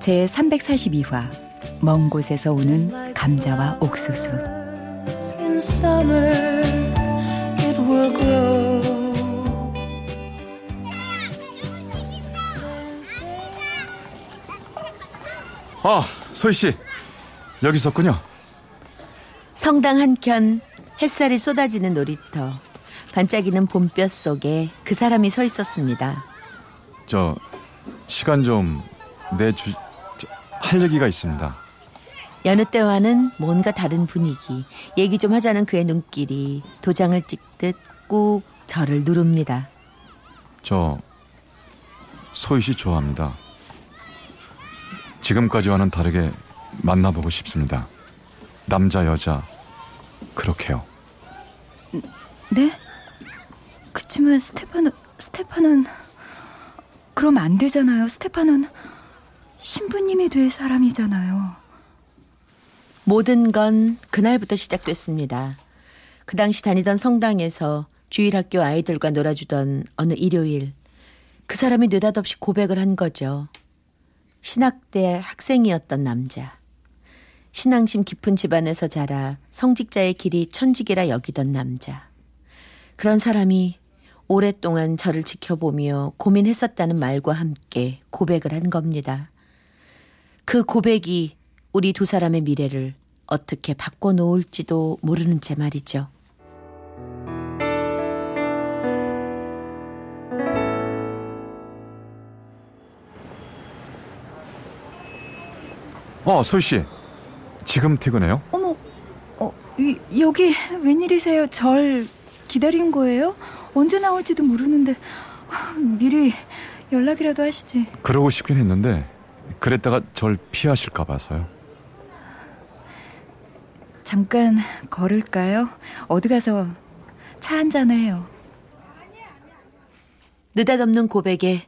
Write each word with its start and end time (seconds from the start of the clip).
제 0.00 0.24
342화 0.24 1.28
먼 1.80 2.08
곳에서 2.08 2.52
오는 2.54 3.12
감자와 3.12 3.76
옥수수 3.80 4.30
아 15.82 16.04
소희 16.32 16.52
씨 16.54 16.74
여기 17.62 17.76
있었군요. 17.76 18.18
성당 19.52 20.00
한켠 20.00 20.62
햇살이 21.02 21.36
쏟아지는 21.36 21.92
놀이터 21.92 22.54
반짝이는 23.14 23.66
봄볕 23.66 24.10
속에 24.10 24.70
그 24.82 24.94
사람이 24.94 25.28
서 25.28 25.44
있었습니다. 25.44 26.24
저 27.06 27.36
시간 28.06 28.42
좀 28.42 28.80
내주 29.36 29.72
할 30.70 30.80
얘기가 30.82 31.08
있습니다. 31.08 31.56
여느 32.44 32.64
때와는 32.64 33.32
뭔가 33.38 33.72
다른 33.72 34.06
분위기. 34.06 34.64
얘기 34.96 35.18
좀 35.18 35.34
하자는 35.34 35.66
그의 35.66 35.84
눈길이 35.84 36.62
도장을 36.80 37.20
찍듯 37.22 37.74
꾹 38.06 38.42
저를 38.68 39.02
누릅니다. 39.02 39.68
저 40.62 40.98
소희 42.32 42.60
씨 42.60 42.74
좋아합니다. 42.76 43.32
지금까지와는 45.22 45.90
다르게 45.90 46.30
만나보고 46.82 47.30
싶습니다. 47.30 47.88
남자 48.66 49.04
여자 49.06 49.42
그렇게요. 50.36 50.84
네? 52.50 52.72
그치만 53.92 54.38
스테파는 54.38 54.92
스테파는 55.18 55.84
그럼 57.14 57.38
안 57.38 57.58
되잖아요. 57.58 58.06
스테파는 58.06 58.66
신부님이 59.62 60.30
될 60.30 60.48
사람이잖아요. 60.50 61.56
모든 63.04 63.52
건 63.52 63.98
그날부터 64.10 64.56
시작됐습니다. 64.56 65.56
그 66.24 66.36
당시 66.36 66.62
다니던 66.62 66.96
성당에서 66.96 67.86
주일 68.08 68.36
학교 68.36 68.62
아이들과 68.62 69.10
놀아주던 69.10 69.84
어느 69.96 70.14
일요일 70.14 70.72
그 71.46 71.56
사람이 71.56 71.88
느닷없이 71.88 72.38
고백을 72.38 72.78
한 72.78 72.96
거죠. 72.96 73.48
신학대 74.40 75.20
학생이었던 75.22 76.02
남자. 76.02 76.58
신앙심 77.52 78.04
깊은 78.04 78.36
집안에서 78.36 78.86
자라 78.86 79.36
성직자의 79.50 80.14
길이 80.14 80.46
천직이라 80.46 81.08
여기던 81.08 81.52
남자. 81.52 82.08
그런 82.96 83.18
사람이 83.18 83.78
오랫동안 84.28 84.96
저를 84.96 85.24
지켜보며 85.24 86.12
고민했었다는 86.16 86.98
말과 86.98 87.32
함께 87.32 88.00
고백을 88.10 88.54
한 88.54 88.70
겁니다. 88.70 89.30
그 90.50 90.64
고백이 90.64 91.36
우리 91.72 91.92
두 91.92 92.04
사람의 92.04 92.40
미래를 92.40 92.94
어떻게 93.28 93.72
바꿔놓을지도 93.72 94.98
모르는 95.00 95.40
채 95.40 95.54
말이죠. 95.54 96.08
어, 106.24 106.42
소희 106.42 106.60
씨. 106.60 106.82
지금 107.64 107.96
퇴근해요? 107.96 108.42
어머, 108.50 108.74
어, 109.38 109.54
이, 109.78 109.96
여기 110.18 110.52
웬일이세요? 110.82 111.46
절 111.46 112.08
기다린 112.48 112.90
거예요? 112.90 113.36
언제 113.72 114.00
나올지도 114.00 114.42
모르는데 114.42 114.96
미리 116.00 116.32
연락이라도 116.90 117.44
하시지. 117.44 117.86
그러고 118.02 118.30
싶긴 118.30 118.56
했는데 118.56 119.08
그랬다가 119.58 120.00
절 120.14 120.38
피하실까 120.50 121.04
봐서요. 121.04 121.46
잠깐 124.04 124.58
걸을까요? 124.90 125.68
어디 126.08 126.28
가서 126.28 126.66
차 127.40 127.56
한잔 127.58 127.90
해요. 127.90 128.26
느닷없는 130.54 131.08
고백에 131.08 131.66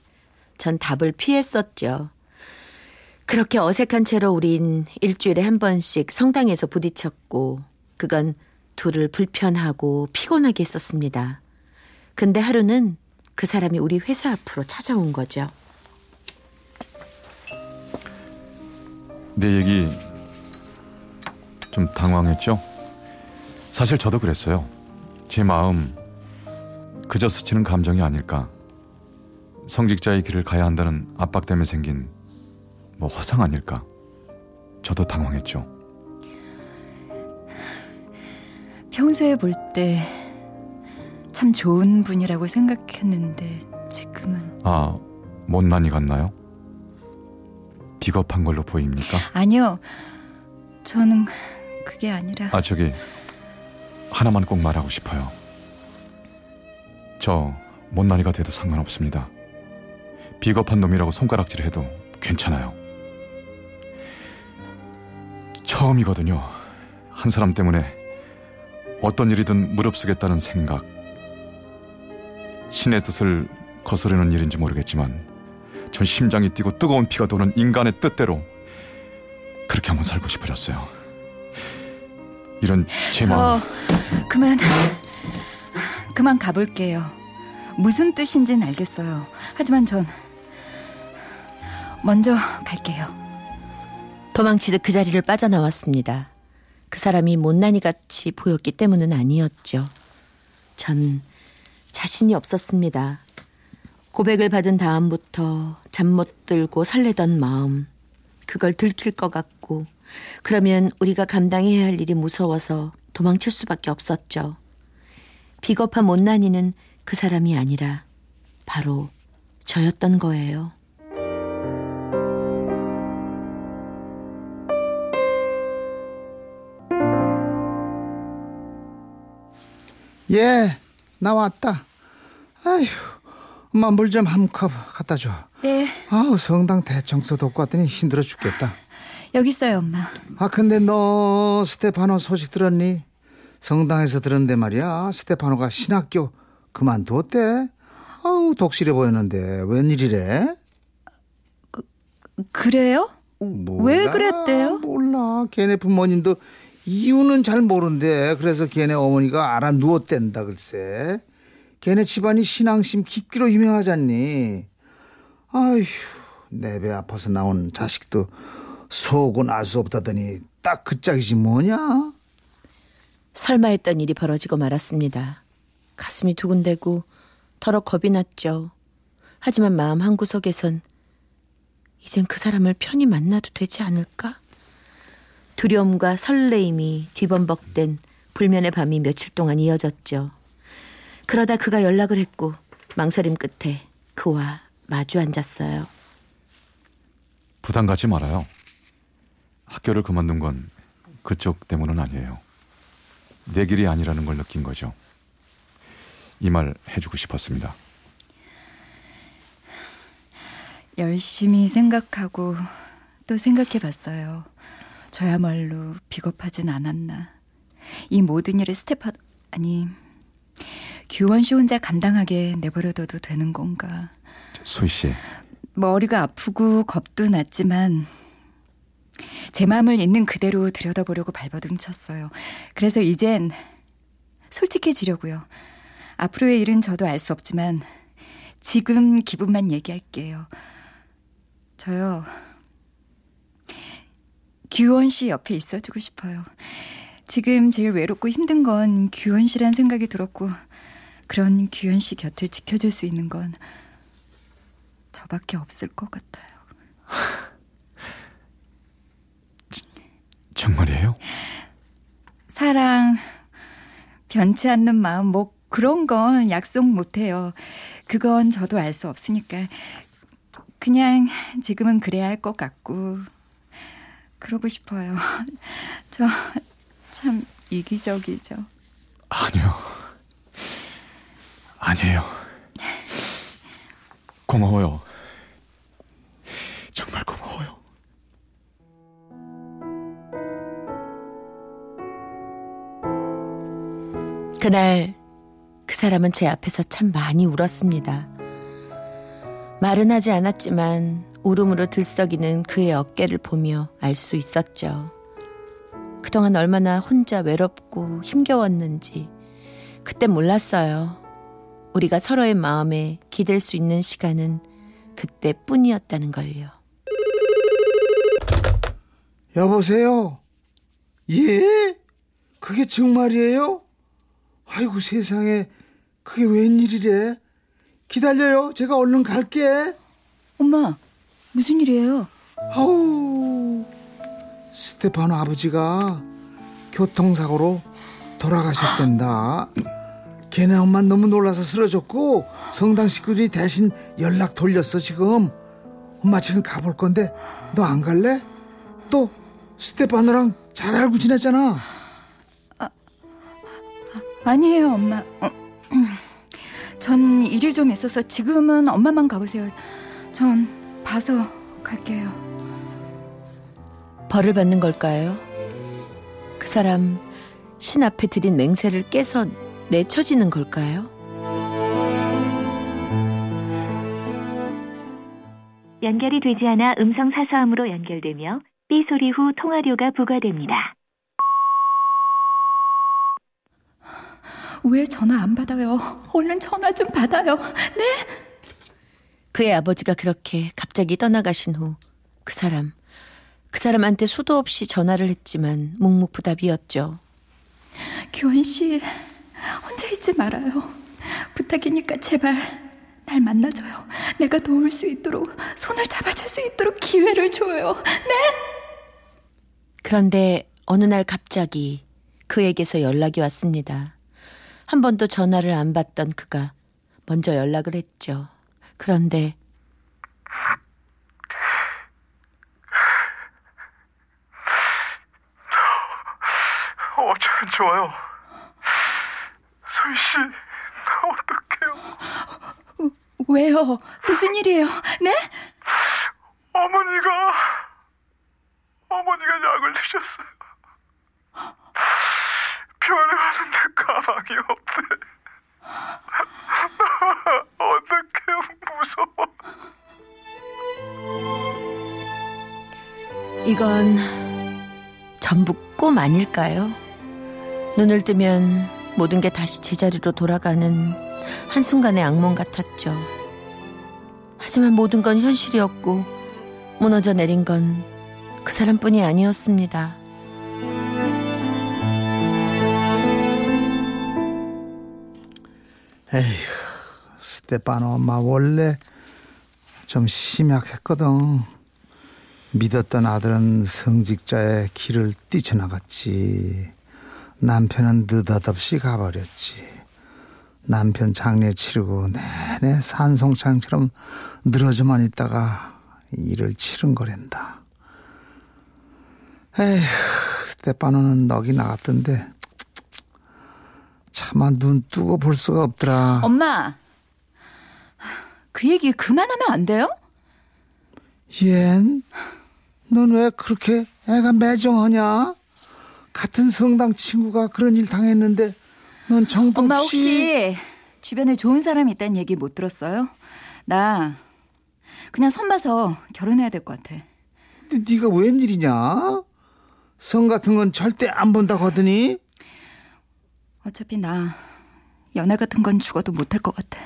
전 0.58 0.78
답을 0.78 1.12
피했었죠. 1.12 2.10
그렇게 3.26 3.58
어색한 3.58 4.04
채로 4.04 4.32
우린 4.32 4.84
일주일에 5.00 5.40
한 5.40 5.58
번씩 5.58 6.10
성당에서 6.10 6.66
부딪혔고 6.66 7.60
그건 7.96 8.34
둘을 8.76 9.08
불편하고 9.08 10.08
피곤하게 10.12 10.62
했었습니다. 10.64 11.40
근데 12.14 12.40
하루는 12.40 12.96
그 13.34 13.46
사람이 13.46 13.78
우리 13.78 13.98
회사 13.98 14.32
앞으로 14.32 14.64
찾아온 14.64 15.12
거죠. 15.12 15.48
내 19.34 19.52
얘기 19.56 19.88
좀 21.70 21.86
당황했죠? 21.92 22.58
사실 23.70 23.96
저도 23.98 24.18
그랬어요. 24.18 24.64
제 25.28 25.42
마음 25.42 25.94
그저 27.08 27.28
스치는 27.28 27.64
감정이 27.64 28.02
아닐까. 28.02 28.48
성직자의 29.66 30.22
길을 30.22 30.42
가야 30.44 30.64
한다는 30.66 31.08
압박 31.16 31.46
때문에 31.46 31.64
생긴 31.64 32.08
뭐 32.98 33.08
허상 33.08 33.40
아닐까. 33.40 33.82
저도 34.82 35.04
당황했죠. 35.04 35.66
평소에 38.90 39.36
볼 39.36 39.52
때 39.74 40.22
참 41.32 41.50
좋은 41.52 42.04
분이라고 42.04 42.46
생각했는데 42.46 43.60
지금은 43.90 44.60
아, 44.64 44.96
못난이 45.46 45.88
같나요? 45.90 46.30
비겁한 48.02 48.42
걸로 48.42 48.64
보입니까? 48.64 49.16
아니요. 49.32 49.78
저는 50.82 51.26
그게 51.86 52.10
아니라 52.10 52.48
아, 52.50 52.60
저기 52.60 52.92
하나만 54.10 54.44
꼭 54.44 54.60
말하고 54.60 54.88
싶어요. 54.88 55.30
저 57.20 57.54
못난이가 57.90 58.32
돼도 58.32 58.50
상관없습니다. 58.50 59.28
비겁한 60.40 60.80
놈이라고 60.80 61.12
손가락질 61.12 61.62
해도 61.64 61.86
괜찮아요. 62.20 62.74
처음이거든요. 65.62 66.42
한 67.10 67.30
사람 67.30 67.54
때문에 67.54 67.86
어떤 69.00 69.30
일이든 69.30 69.76
무릅쓰겠다는 69.76 70.40
생각. 70.40 70.84
신의 72.70 73.04
뜻을 73.04 73.46
거스르는 73.84 74.32
일인지 74.32 74.58
모르겠지만 74.58 75.31
전 75.92 76.04
심장이 76.06 76.48
뛰고 76.48 76.78
뜨거운 76.78 77.06
피가 77.06 77.26
도는 77.26 77.52
인간의 77.54 78.00
뜻대로 78.00 78.42
그렇게 79.68 79.88
한번 79.88 80.04
살고 80.04 80.26
싶어졌어요. 80.28 80.88
이런 82.60 82.86
제 83.12 83.26
마음. 83.26 83.60
그만 84.28 84.58
그만 86.14 86.38
가볼게요. 86.38 87.04
무슨 87.76 88.14
뜻인지는 88.14 88.66
알겠어요. 88.68 89.26
하지만 89.54 89.86
전 89.86 90.06
먼저 92.02 92.34
갈게요. 92.64 93.06
도망치듯 94.34 94.82
그 94.82 94.92
자리를 94.92 95.20
빠져나왔습니다. 95.22 96.30
그 96.88 96.98
사람이 96.98 97.36
못난이 97.36 97.80
같이 97.80 98.30
보였기 98.32 98.72
때문은 98.72 99.12
아니었죠. 99.12 99.88
전 100.76 101.22
자신이 101.90 102.34
없었습니다. 102.34 103.20
고백을 104.12 104.50
받은 104.50 104.76
다음부터 104.76 105.76
잠 105.90 106.06
못 106.06 106.44
들고 106.46 106.84
설레던 106.84 107.40
마음. 107.40 107.86
그걸 108.46 108.74
들킬 108.74 109.12
것 109.12 109.30
같고, 109.30 109.86
그러면 110.42 110.90
우리가 111.00 111.24
감당해야 111.24 111.86
할 111.86 111.98
일이 112.00 112.12
무서워서 112.12 112.92
도망칠 113.14 113.50
수밖에 113.50 113.90
없었죠. 113.90 114.56
비겁한 115.62 116.04
못난이는 116.04 116.74
그 117.04 117.16
사람이 117.16 117.56
아니라 117.56 118.04
바로 118.66 119.08
저였던 119.64 120.18
거예요. 120.18 120.72
예, 130.30 130.78
나왔다. 131.18 131.84
아휴, 132.64 132.86
엄마 133.74 133.90
물 133.90 134.10
좀 134.10 134.26
한 134.26 134.48
컵 134.52 134.70
갖다 134.92 135.16
줘. 135.16 135.30
네, 135.62 135.86
아우 136.10 136.36
성당 136.36 136.82
대청소 136.82 137.36
돕고 137.36 137.62
왔더니 137.62 137.86
힘들어 137.86 138.22
죽겠다. 138.22 138.72
여기 139.34 139.48
있어요, 139.48 139.78
엄마. 139.78 139.98
아 140.38 140.48
근데 140.48 140.78
너 140.78 141.64
스테파노 141.66 142.18
소식 142.18 142.50
들었니? 142.50 143.02
성당에서 143.60 144.20
들었는데 144.20 144.56
말이야. 144.56 145.10
스테파노가 145.12 145.70
신학교 145.70 146.30
그만뒀대. 146.72 147.68
아우 148.24 148.54
독실해 148.56 148.92
보였는데 148.92 149.64
웬일이래? 149.66 150.48
그래요? 152.50 153.08
몰라, 153.38 153.84
왜 153.84 154.10
그랬대요? 154.10 154.78
몰라. 154.78 155.46
걔네 155.50 155.76
부모님도 155.76 156.36
이유는 156.84 157.42
잘 157.42 157.62
모른대. 157.62 158.36
그래서 158.38 158.66
걔네 158.66 158.94
어머니가 158.94 159.56
알아 159.56 159.72
누웠댄다 159.72 160.44
글쎄. 160.44 161.20
걔네 161.82 162.04
집안이 162.04 162.44
신앙심 162.44 163.02
깊기로 163.04 163.50
유명하잖니. 163.52 164.66
아휴 165.50 165.82
내 166.48 166.78
배 166.80 166.90
아파서 166.90 167.28
나온 167.30 167.72
자식도 167.72 168.26
속은 168.88 169.50
알 169.50 169.64
수 169.64 169.78
없다더니 169.80 170.38
딱 170.62 170.84
그 170.84 171.00
짝이지 171.00 171.34
뭐냐? 171.34 172.12
설마 173.34 173.68
했던 173.68 174.00
일이 174.00 174.14
벌어지고 174.14 174.56
말았습니다. 174.58 175.42
가슴이 175.96 176.34
두근대고 176.34 177.02
더러 177.58 177.80
겁이 177.80 178.10
났죠. 178.10 178.70
하지만 179.40 179.74
마음 179.74 180.00
한구석에선 180.02 180.82
이젠 182.04 182.26
그 182.26 182.38
사람을 182.38 182.74
편히 182.78 183.06
만나도 183.06 183.50
되지 183.54 183.82
않을까? 183.82 184.38
두려움과 185.56 186.16
설레임이 186.16 187.08
뒤범벅된 187.14 187.98
불면의 188.34 188.70
밤이 188.70 189.00
며칠 189.00 189.30
동안 189.34 189.58
이어졌죠. 189.58 190.30
그러다 191.26 191.56
그가 191.56 191.82
연락을 191.82 192.18
했고 192.18 192.54
망설임 192.96 193.34
끝에 193.34 193.82
그와 194.14 194.60
마주 194.86 195.18
앉았어요. 195.18 195.86
부담 197.62 197.86
갖지 197.86 198.06
말아요. 198.06 198.46
학교를 199.66 200.02
그만둔 200.02 200.38
건 200.38 200.70
그쪽 201.22 201.66
때문은 201.68 201.98
아니에요. 201.98 202.38
내 203.46 203.64
길이 203.66 203.86
아니라는 203.86 204.24
걸 204.24 204.36
느낀 204.36 204.62
거죠. 204.62 204.92
이 206.40 206.50
말 206.50 206.74
해주고 206.88 207.16
싶었습니다. 207.16 207.74
열심히 210.98 211.68
생각하고 211.68 212.56
또 213.26 213.36
생각해 213.36 213.78
봤어요. 213.80 214.44
저야말로 215.10 215.94
비겁하진 216.08 216.68
않았나. 216.68 217.30
이 218.10 218.22
모든 218.22 218.58
일을 218.58 218.74
스테파, 218.74 219.12
아니, 219.52 219.86
규원 221.12 221.42
씨 221.42 221.54
혼자 221.54 221.78
감당하게 221.78 222.56
내버려둬도 222.58 223.18
되는 223.18 223.52
건가. 223.52 224.10
수희 224.64 224.88
씨, 224.88 225.12
머리가 225.74 226.22
아프고 226.22 226.84
겁도 226.84 227.28
났지만 227.28 228.06
제 229.52 229.66
마음을 229.66 230.00
있는 230.00 230.24
그대로 230.24 230.70
들여다보려고 230.70 231.30
발버둥 231.30 231.76
쳤어요. 231.76 232.30
그래서 232.74 233.02
이젠 233.02 233.50
솔직해지려고요. 234.48 235.44
앞으로의 236.16 236.62
일은 236.62 236.80
저도 236.80 237.06
알 237.06 237.18
수 237.18 237.34
없지만 237.34 237.80
지금 238.62 239.18
기분만 239.18 239.70
얘기할게요. 239.70 240.46
저요. 241.76 242.24
규원 244.70 245.10
씨 245.10 245.28
옆에 245.28 245.54
있어주고 245.54 246.00
싶어요. 246.00 246.42
지금 247.26 247.70
제일 247.70 247.90
외롭고 247.90 248.30
힘든 248.30 248.62
건 248.62 249.10
규원 249.12 249.46
씨란 249.46 249.74
생각이 249.74 250.06
들었고 250.06 250.48
그런 251.32 251.68
규현 251.72 251.98
씨 251.98 252.14
곁을 252.14 252.50
지켜줄 252.50 252.90
수 252.90 253.06
있는 253.06 253.30
건 253.30 253.54
저밖에 255.12 255.56
없을 255.56 255.88
것 255.88 256.10
같아요. 256.10 256.44
정말이에요? 260.54 261.16
사랑, 262.48 263.16
변치 264.28 264.68
않는 264.68 264.94
마음, 264.96 265.28
뭐 265.28 265.54
그런 265.70 266.06
건 266.06 266.50
약속 266.50 266.84
못 266.84 267.16
해요. 267.16 267.54
그건 268.06 268.50
저도 268.50 268.78
알 268.78 268.92
수 268.92 269.08
없으니까. 269.08 269.68
그냥 270.78 271.28
지금은 271.62 272.00
그래야 272.00 272.26
할 272.26 272.42
것 272.42 272.58
같고, 272.58 273.20
그러고 274.38 274.68
싶어요. 274.68 275.16
저 276.10 276.26
참 277.12 277.46
이기적이죠. 277.70 278.56
아니요. 279.30 280.01
아니에요. 281.82 282.22
고마워요. 284.46 285.00
정말 286.92 287.24
고마워요. 287.24 287.76
그날 294.60 295.14
그 295.86 295.96
사람은 295.96 296.30
제 296.30 296.46
앞에서 296.46 296.84
참 296.84 297.10
많이 297.10 297.46
울었습니다. 297.46 298.28
말은 299.80 300.12
하지 300.12 300.30
않았지만 300.30 301.24
울음으로 301.42 301.86
들썩이는 301.86 302.62
그의 302.62 302.92
어깨를 302.92 303.38
보며 303.38 303.88
알 304.00 304.14
수 304.14 304.36
있었죠. 304.36 305.10
그동안 306.22 306.54
얼마나 306.54 307.00
혼자 307.00 307.40
외롭고 307.40 308.20
힘겨웠는지 308.22 309.28
그때 310.04 310.28
몰랐어요. 310.28 311.21
우리가 311.94 312.18
서로의 312.18 312.54
마음에 312.54 313.18
기댈 313.30 313.60
수 313.60 313.76
있는 313.76 314.02
시간은 314.02 314.60
그때뿐이었다는 315.16 316.32
걸요. 316.32 316.70
여보세요? 319.54 320.38
예? 321.30 321.96
그게 322.58 322.86
정말이에요? 322.86 323.82
아이고 324.66 325.00
세상에 325.00 325.68
그게 326.22 326.44
웬일이래? 326.44 327.36
기다려요. 328.08 328.72
제가 328.74 328.96
얼른 328.96 329.22
갈게. 329.22 329.94
엄마, 330.58 330.96
무슨 331.52 331.80
일이에요? 331.80 332.26
아우 332.72 333.84
스테파노 334.72 335.34
아버지가 335.34 336.22
교통사고로 336.92 337.82
돌아가셨댄다. 338.38 339.68
걔네 340.52 340.76
엄마 340.76 341.00
너무 341.00 341.26
놀라서 341.26 341.62
쓰러졌고 341.62 342.44
성당 342.72 343.08
식구들이 343.08 343.48
대신 343.48 343.90
연락 344.20 344.54
돌렸어 344.54 344.98
지금. 344.98 345.48
엄마 346.22 346.40
지금 346.40 346.62
가볼 346.62 346.96
건데 346.96 347.32
너 347.74 347.82
안 347.84 348.00
갈래? 348.02 348.40
또 349.10 349.28
스테파노랑 349.78 350.54
잘 350.74 350.94
알고 350.94 351.18
지냈잖아. 351.18 351.76
아니에요, 354.44 354.94
엄마. 354.94 355.22
어, 355.40 355.50
음. 355.92 356.06
전 356.98 357.44
일이 357.44 357.72
좀 357.72 357.90
있어서 357.92 358.20
지금은 358.22 358.88
엄마만 358.88 359.28
가보세요. 359.28 359.68
전 360.32 360.68
봐서 361.04 361.32
갈게요. 361.84 362.28
벌을 364.28 364.52
받는 364.52 364.80
걸까요? 364.80 365.36
그 366.58 366.66
사람 366.66 367.18
신 367.78 368.02
앞에 368.02 368.26
드린 368.26 368.56
맹세를 368.56 369.10
깨서 369.10 369.46
내쳐지는 369.92 370.48
걸까요? 370.48 371.10
연결이 376.02 376.40
되지 376.40 376.66
않아 376.66 376.94
음성 376.98 377.30
사서함으로 377.30 377.88
연결되며 377.90 378.60
삐 378.88 379.04
소리 379.08 379.30
후 379.30 379.52
통화료가 379.56 380.12
부과됩니다. 380.16 380.94
왜 384.84 385.04
전화 385.04 385.42
안 385.42 385.54
받아요? 385.54 385.98
얼른 386.32 386.58
전화 386.58 386.90
좀 386.90 387.06
받아요. 387.08 387.54
네? 387.54 388.26
그의 389.52 389.74
아버지가 389.74 390.14
그렇게 390.14 390.70
갑자기 390.74 391.16
떠나가신 391.16 391.74
후 391.76 391.94
그 392.44 392.52
사람, 392.54 392.92
그 393.70 393.78
사람한테 393.78 394.26
수도 394.26 394.56
없이 394.56 394.86
전화를 394.86 395.28
했지만 395.28 395.94
묵묵부답이었죠. 395.98 397.18
교원 398.32 398.62
씨, 398.62 399.00
혼자 399.82 400.08
있지 400.08 400.32
말아요. 400.34 401.02
부탁이니까 401.54 402.16
제발 402.18 402.54
날 403.24 403.40
만나줘요. 403.40 404.06
내가 404.38 404.58
도울 404.58 404.90
수 404.90 405.06
있도록 405.06 405.56
손을 405.76 406.06
잡아줄 406.06 406.48
수 406.48 406.60
있도록 406.66 406.96
기회를 407.00 407.50
줘요. 407.50 408.02
네? 408.04 408.34
그런데 410.02 410.68
어느 410.86 411.04
날 411.04 411.24
갑자기 411.24 412.04
그에게서 412.48 413.00
연락이 413.00 413.40
왔습니다. 413.40 414.14
한 414.86 415.00
번도 415.00 415.26
전화를 415.28 415.70
안 415.70 415.92
받던 415.92 416.32
그가 416.32 416.72
먼저 417.26 417.54
연락을 417.54 417.94
했죠. 417.94 418.48
그런데 418.96 419.54
어쩌면 427.16 427.70
좋아요. 427.76 428.31
씨, 430.16 430.38
나 430.38 430.52
어떡해요? 431.28 433.12
왜요? 433.48 433.98
무슨 434.26 434.54
일이에요? 434.54 434.86
네? 435.20 435.32
어머니가 436.72 437.28
어머니가 439.08 439.52
약을 439.56 439.94
드셨어요. 439.94 440.46
병원에 443.00 443.32
갔는데 443.34 443.78
가방이 443.96 444.58
없대. 444.68 444.92
어떡해 447.78 448.46
무서워. 448.96 449.26
이건 453.66 454.16
전부 455.40 455.74
꿈 455.96 456.18
아닐까요? 456.18 456.88
눈을 457.98 458.22
뜨면 458.22 458.88
모든 459.16 459.40
게 459.40 459.48
다시 459.50 459.80
제자리로 459.80 460.32
돌아가는 460.32 461.12
한순간의 461.68 462.22
악몽 462.22 462.54
같았죠. 462.54 463.14
하지만 464.58 464.92
모든 464.92 465.22
건 465.22 465.40
현실이었고 465.40 466.24
무너져 467.00 467.32
내린 467.32 467.64
건 467.64 468.12
그 468.64 468.72
사람뿐이 468.72 469.22
아니었습니다. 469.22 470.16
에휴, 476.34 476.66
스테파노 477.38 478.06
엄마 478.14 478.38
원래 478.38 478.96
좀 480.06 480.26
심약했거든. 480.26 481.60
믿었던 482.70 483.26
아들은 483.26 483.84
성직자의 483.84 484.90
길을 484.94 485.34
뛰쳐나갔지. 485.50 486.92
남편은 487.62 488.26
느닷없이 488.28 488.98
가버렸지. 488.98 489.76
남편 490.84 491.32
장례 491.32 491.72
치르고 491.72 492.26
내내 492.28 493.00
산송창처럼 493.00 494.10
늘어져만 494.64 495.22
있다가 495.22 495.96
일을 496.36 496.74
치른 496.74 497.14
거랜다. 497.14 497.80
에휴, 499.78 500.00
스테파노는 500.66 501.46
넋이 501.46 501.72
나갔던데 501.72 502.48
차마 504.32 504.70
눈 504.70 505.04
뜨고 505.08 505.38
볼 505.38 505.54
수가 505.54 505.84
없더라. 505.84 506.40
엄마, 506.42 506.96
그 508.72 508.88
얘기 508.88 509.12
그만하면 509.12 509.70
안 509.70 509.86
돼요? 509.86 510.08
얜? 511.48 512.22
넌왜 513.06 513.50
그렇게 513.50 514.04
애가 514.28 514.52
매정하냐? 514.54 515.54
같은 516.32 516.70
성당 516.70 517.12
친구가 517.14 517.68
그런 517.68 517.96
일 517.96 518.06
당했는데 518.06 518.74
넌 519.28 519.46
정도 519.46 519.82
엄마 519.82 519.98
혹시 519.98 520.76
주변에 521.20 521.54
좋은 521.56 521.80
사람이 521.80 522.12
있다는 522.12 522.36
얘기 522.36 522.56
못 522.56 522.74
들었어요? 522.74 523.28
나 523.84 524.34
그냥 525.30 525.50
손 525.50 525.68
봐서 525.68 526.16
결혼해야 526.34 526.68
될 526.68 526.82
것 526.84 527.02
같아. 527.02 527.22
근데 527.88 528.14
네가 528.14 528.28
웬일이냐? 528.28 529.42
성 530.18 530.48
같은 530.48 530.74
건 530.76 530.92
절대 530.92 531.28
안 531.28 531.52
본다고 531.52 531.84
하더니 531.86 532.38
어차피 533.84 534.16
나 534.16 534.54
연애 535.34 535.56
같은 535.56 535.82
건 535.82 535.98
죽어도 535.98 536.32
못할 536.32 536.60
것 536.60 536.74
같아. 536.74 536.98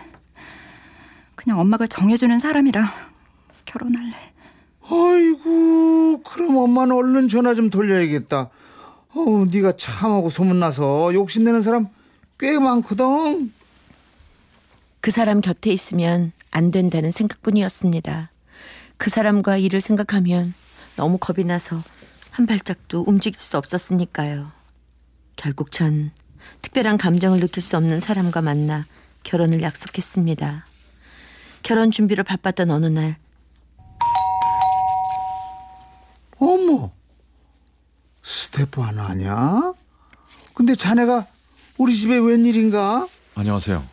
그냥 1.34 1.58
엄마가 1.58 1.86
정해주는 1.86 2.38
사람이라 2.38 2.92
결혼할래. 3.64 4.12
아이고 4.82 6.22
그럼 6.22 6.56
엄마는 6.56 6.94
얼른 6.94 7.28
전화 7.28 7.54
좀 7.54 7.70
돌려야겠다. 7.70 8.50
어우 9.14 9.46
네가 9.46 9.72
참하고 9.72 10.30
소문나서 10.30 11.14
욕심내는 11.14 11.62
사람 11.62 11.88
꽤 12.38 12.58
많거든. 12.58 13.52
그 15.00 15.10
사람 15.10 15.40
곁에 15.40 15.70
있으면 15.70 16.32
안 16.50 16.70
된다는 16.70 17.10
생각뿐이었습니다. 17.10 18.30
그 18.96 19.10
사람과 19.10 19.56
일을 19.56 19.80
생각하면 19.80 20.54
너무 20.96 21.18
겁이 21.18 21.44
나서 21.44 21.80
한 22.30 22.46
발짝도 22.46 23.04
움직일 23.06 23.38
수 23.38 23.56
없었으니까요. 23.56 24.50
결국 25.36 25.70
전 25.70 26.10
특별한 26.62 26.98
감정을 26.98 27.40
느낄 27.40 27.62
수 27.62 27.76
없는 27.76 28.00
사람과 28.00 28.42
만나 28.42 28.86
결혼을 29.22 29.62
약속했습니다. 29.62 30.66
결혼 31.62 31.90
준비로 31.90 32.24
바빴던 32.24 32.70
어느 32.70 32.86
날 32.86 33.16
어머 36.38 36.92
스테파노 38.30 39.02
아냐? 39.02 39.72
근데 40.52 40.74
자네가 40.74 41.28
우리 41.78 41.94
집에 41.96 42.16
웬일인가? 42.18 43.06
안녕하세요. 43.36 43.86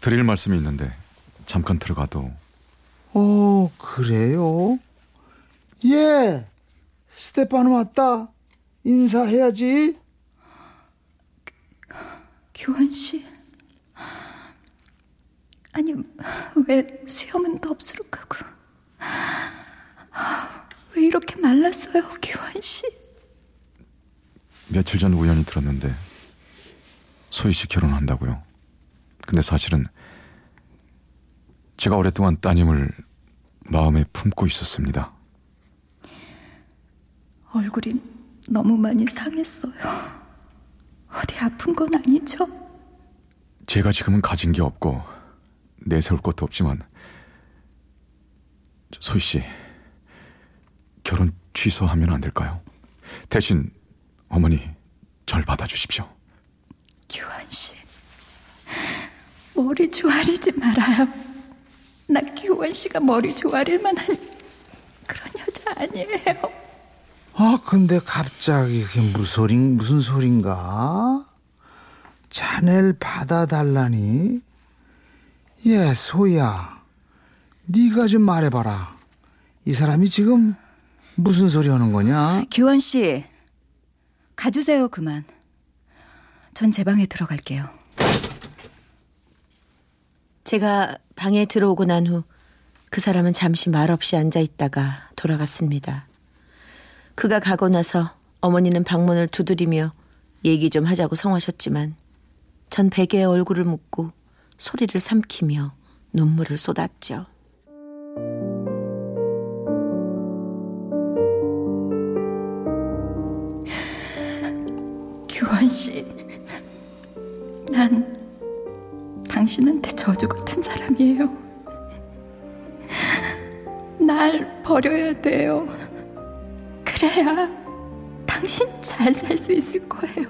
드릴 0.00 0.22
말씀이 0.22 0.56
있는데 0.56 0.94
잠깐 1.46 1.80
들어가도 1.80 2.30
어 3.12 3.72
그래요? 3.76 4.78
예 5.84 6.46
스테파노 7.08 7.72
왔다 7.72 8.28
인사해야지 8.84 9.98
교원 12.54 12.92
씨. 12.92 13.26
아니 15.72 15.92
왜 16.68 16.86
수염은 17.04 17.60
덥수룩하고 17.60 18.36
왜 20.94 21.02
이렇게 21.04 21.34
말랐어요, 21.34 22.02
교원 22.22 22.60
씨? 22.62 22.99
며칠 24.72 25.00
전 25.00 25.12
우연히 25.14 25.44
들었는데 25.44 25.92
소희 27.30 27.52
씨 27.52 27.66
결혼한다고요. 27.66 28.40
근데 29.26 29.42
사실은 29.42 29.84
제가 31.76 31.96
오랫동안 31.96 32.40
따님을 32.40 32.90
마음에 33.66 34.04
품고 34.12 34.46
있었습니다. 34.46 35.12
얼굴이 37.52 38.00
너무 38.48 38.76
많이 38.76 39.04
상했어요. 39.06 39.72
어디 41.08 41.38
아픈 41.40 41.74
건 41.74 41.92
아니죠? 41.94 42.46
제가 43.66 43.90
지금은 43.92 44.20
가진 44.20 44.52
게 44.52 44.62
없고 44.62 45.02
내세울 45.78 46.20
것도 46.20 46.44
없지만 46.44 46.80
저 48.92 49.00
소희 49.00 49.20
씨 49.20 49.42
결혼 51.02 51.32
취소하면 51.54 52.10
안 52.10 52.20
될까요? 52.20 52.60
대신 53.28 53.70
어머니 54.30 54.70
절 55.26 55.44
받아주십시오. 55.44 56.08
교환 57.08 57.44
씨, 57.50 57.72
머리 59.54 59.90
조아리지 59.90 60.52
말아요. 60.52 61.08
나 62.08 62.20
교환 62.20 62.72
씨가 62.72 63.00
머리 63.00 63.34
조아릴 63.34 63.80
만한 63.82 64.06
그런 65.06 65.28
여자 65.38 65.72
아니에요. 65.76 66.50
아 67.34 67.58
근데 67.64 67.98
갑자기 68.04 68.84
그게 68.84 69.00
무슨 69.00 69.22
소리 69.24 69.56
무슨 69.56 70.00
소린가? 70.00 71.26
자넬 72.30 72.94
받아달라니? 72.98 74.40
예 75.66 75.92
소희야 75.94 76.80
네가 77.66 78.06
좀 78.06 78.22
말해봐라 78.22 78.96
이 79.66 79.72
사람이 79.72 80.08
지금 80.08 80.54
무슨 81.16 81.48
소리 81.48 81.68
하는 81.68 81.92
거냐? 81.92 82.44
교환 82.52 82.78
씨, 82.80 83.24
가주세요 84.44 84.88
그만. 84.88 85.24
전 86.54 86.70
제 86.72 86.82
방에 86.82 87.04
들어갈게요. 87.06 87.68
제가 90.44 90.96
방에 91.14 91.44
들어오고 91.44 91.84
난 91.84 92.06
후 92.06 92.22
그 92.90 93.00
사람은 93.00 93.32
잠시 93.34 93.70
말없이 93.70 94.16
앉아 94.16 94.40
있다가 94.40 95.10
돌아갔습니다. 95.14 96.06
그가 97.14 97.38
가고 97.38 97.68
나서 97.68 98.16
어머니는 98.40 98.82
방문을 98.82 99.28
두드리며 99.28 99.92
얘기 100.44 100.70
좀 100.70 100.86
하자고 100.86 101.14
성하셨지만 101.14 101.94
전 102.68 102.90
베개에 102.90 103.22
얼굴을 103.24 103.62
묻고 103.64 104.10
소리를 104.58 104.98
삼키며 104.98 105.72
눈물을 106.14 106.56
쏟았죠. 106.58 107.26
교환 115.60 115.68
씨, 115.68 116.06
난 117.70 118.16
당신한테 119.28 119.90
저주 119.90 120.26
같은 120.26 120.62
사람이에요. 120.62 121.28
날 123.98 124.62
버려야 124.62 125.12
돼요. 125.20 125.68
그래야 126.82 127.46
당신 128.26 128.66
잘 128.80 129.12
살 129.12 129.36
수 129.36 129.52
있을 129.52 129.86
거예요. 129.86 130.26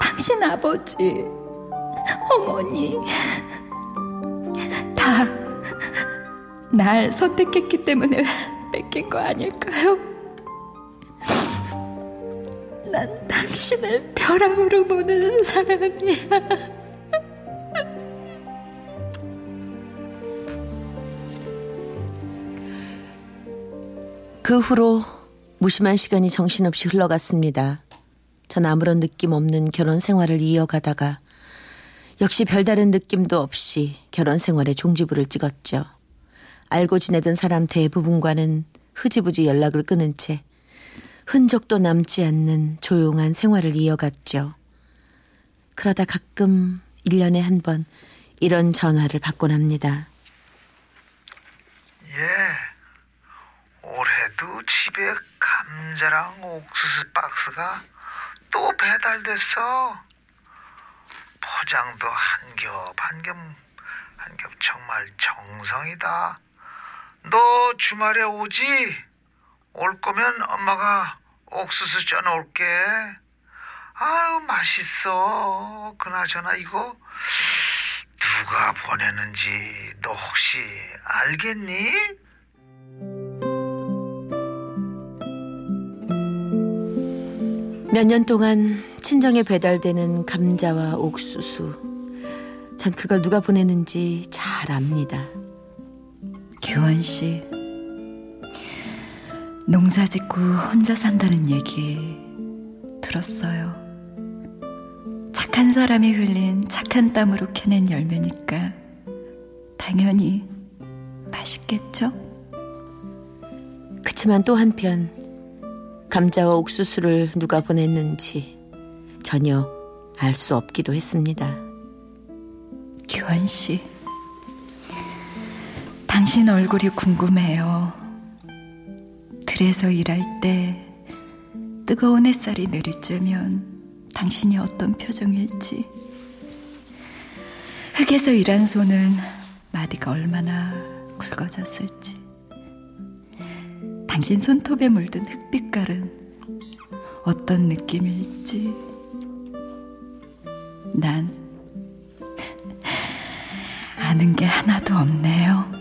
당신 0.00 0.42
아버지, 0.42 1.24
어머니, 2.32 2.98
다 4.96 5.24
날 6.72 7.10
선택했기 7.12 7.82
때문에 7.82 8.22
뺏긴 8.72 9.08
거 9.08 9.18
아닐까요? 9.18 10.09
당신을 13.60 14.12
벼랑으로 14.14 14.86
보는 14.86 15.44
사람이야. 15.44 16.78
그 24.42 24.58
후로 24.58 25.04
무심한 25.58 25.96
시간이 25.96 26.30
정신없이 26.30 26.88
흘러갔습니다. 26.88 27.82
전 28.48 28.64
아무런 28.64 28.98
느낌 28.98 29.32
없는 29.32 29.70
결혼 29.70 30.00
생활을 30.00 30.40
이어가다가 30.40 31.20
역시 32.22 32.46
별다른 32.46 32.90
느낌도 32.90 33.38
없이 33.38 33.96
결혼 34.10 34.38
생활에 34.38 34.72
종지부를 34.72 35.26
찍었죠. 35.26 35.84
알고 36.70 36.98
지내던 36.98 37.34
사람 37.34 37.66
대부분과는 37.66 38.64
흐지부지 38.94 39.46
연락을 39.46 39.82
끊은 39.82 40.16
채 40.16 40.42
흔적도 41.34 41.78
남지 41.78 42.24
않는 42.24 42.80
조용한 42.80 43.34
생활을 43.34 43.76
이어갔죠. 43.76 44.52
그러다 45.76 46.04
가끔 46.04 46.82
1년에 47.06 47.40
한 47.40 47.60
번 47.62 47.84
이런 48.40 48.72
전화를 48.72 49.20
받곤 49.20 49.52
합니다. 49.52 50.08
예. 52.08 52.26
올해도 53.82 54.62
집에 54.66 55.14
감자랑 55.38 56.42
옥수수 56.42 57.12
박스가 57.12 57.80
또 58.50 58.76
배달됐어. 58.76 60.00
포장도 61.40 62.08
한 62.08 62.56
겹, 62.56 62.94
한 62.96 63.22
겹, 63.22 63.36
한 64.16 64.36
겹 64.36 64.50
정말 64.60 65.08
정성이다. 65.22 66.40
너 67.30 67.72
주말에 67.78 68.22
오지? 68.24 68.64
올 69.74 70.00
거면 70.00 70.42
엄마가 70.42 71.19
옥수수 71.50 72.06
쪄 72.06 72.20
놓을게. 72.20 72.64
아유, 73.94 74.40
맛있어. 74.46 75.94
그나저나 75.98 76.54
이거 76.54 76.96
누가 78.20 78.72
보내는지 78.72 79.92
너 80.02 80.12
혹시 80.12 80.58
알겠니? 81.04 81.90
몇 87.92 88.04
년 88.06 88.24
동안 88.24 88.82
친정에 89.02 89.42
배달되는 89.42 90.24
감자와 90.24 90.94
옥수수. 90.94 91.90
전 92.78 92.92
그걸 92.92 93.20
누가 93.20 93.40
보내는지 93.40 94.22
잘 94.30 94.70
압니다. 94.70 95.26
규원 96.62 97.02
씨. 97.02 97.42
농사 99.66 100.04
짓고 100.04 100.40
혼자 100.40 100.94
산다는 100.94 101.48
얘기 101.50 102.18
들었어요. 103.00 103.74
착한 105.32 105.72
사람이 105.72 106.12
흘린 106.12 106.68
착한 106.68 107.12
땀으로 107.12 107.48
캐낸 107.52 107.90
열매니까 107.90 108.72
당연히 109.76 110.48
맛있겠죠? 111.30 112.12
그치만 114.04 114.42
또 114.44 114.56
한편 114.56 115.10
감자와 116.10 116.54
옥수수를 116.56 117.30
누가 117.38 117.60
보냈는지 117.60 118.58
전혀 119.22 119.68
알 120.18 120.34
수 120.34 120.56
없기도 120.56 120.92
했습니다. 120.94 121.56
규원 123.08 123.46
씨. 123.46 123.80
당신 126.06 126.48
얼굴이 126.48 126.90
궁금해요. 126.90 127.99
들에서 129.60 129.90
일할 129.90 130.22
때 130.40 130.74
뜨거운 131.84 132.24
햇살이 132.24 132.66
내리쬐면 132.68 134.14
당신이 134.14 134.56
어떤 134.56 134.96
표정일지. 134.96 135.86
흙에서 137.92 138.30
일한 138.30 138.64
손은 138.64 139.12
마디가 139.70 140.12
얼마나 140.12 140.72
굵어졌을지. 141.18 142.16
당신 144.08 144.40
손톱에 144.40 144.88
물든 144.88 145.26
흙빛깔은 145.26 146.10
어떤 147.26 147.68
느낌일지. 147.68 148.72
난 150.94 151.30
아는 153.98 154.34
게 154.34 154.46
하나도 154.46 154.94
없네요. 154.94 155.79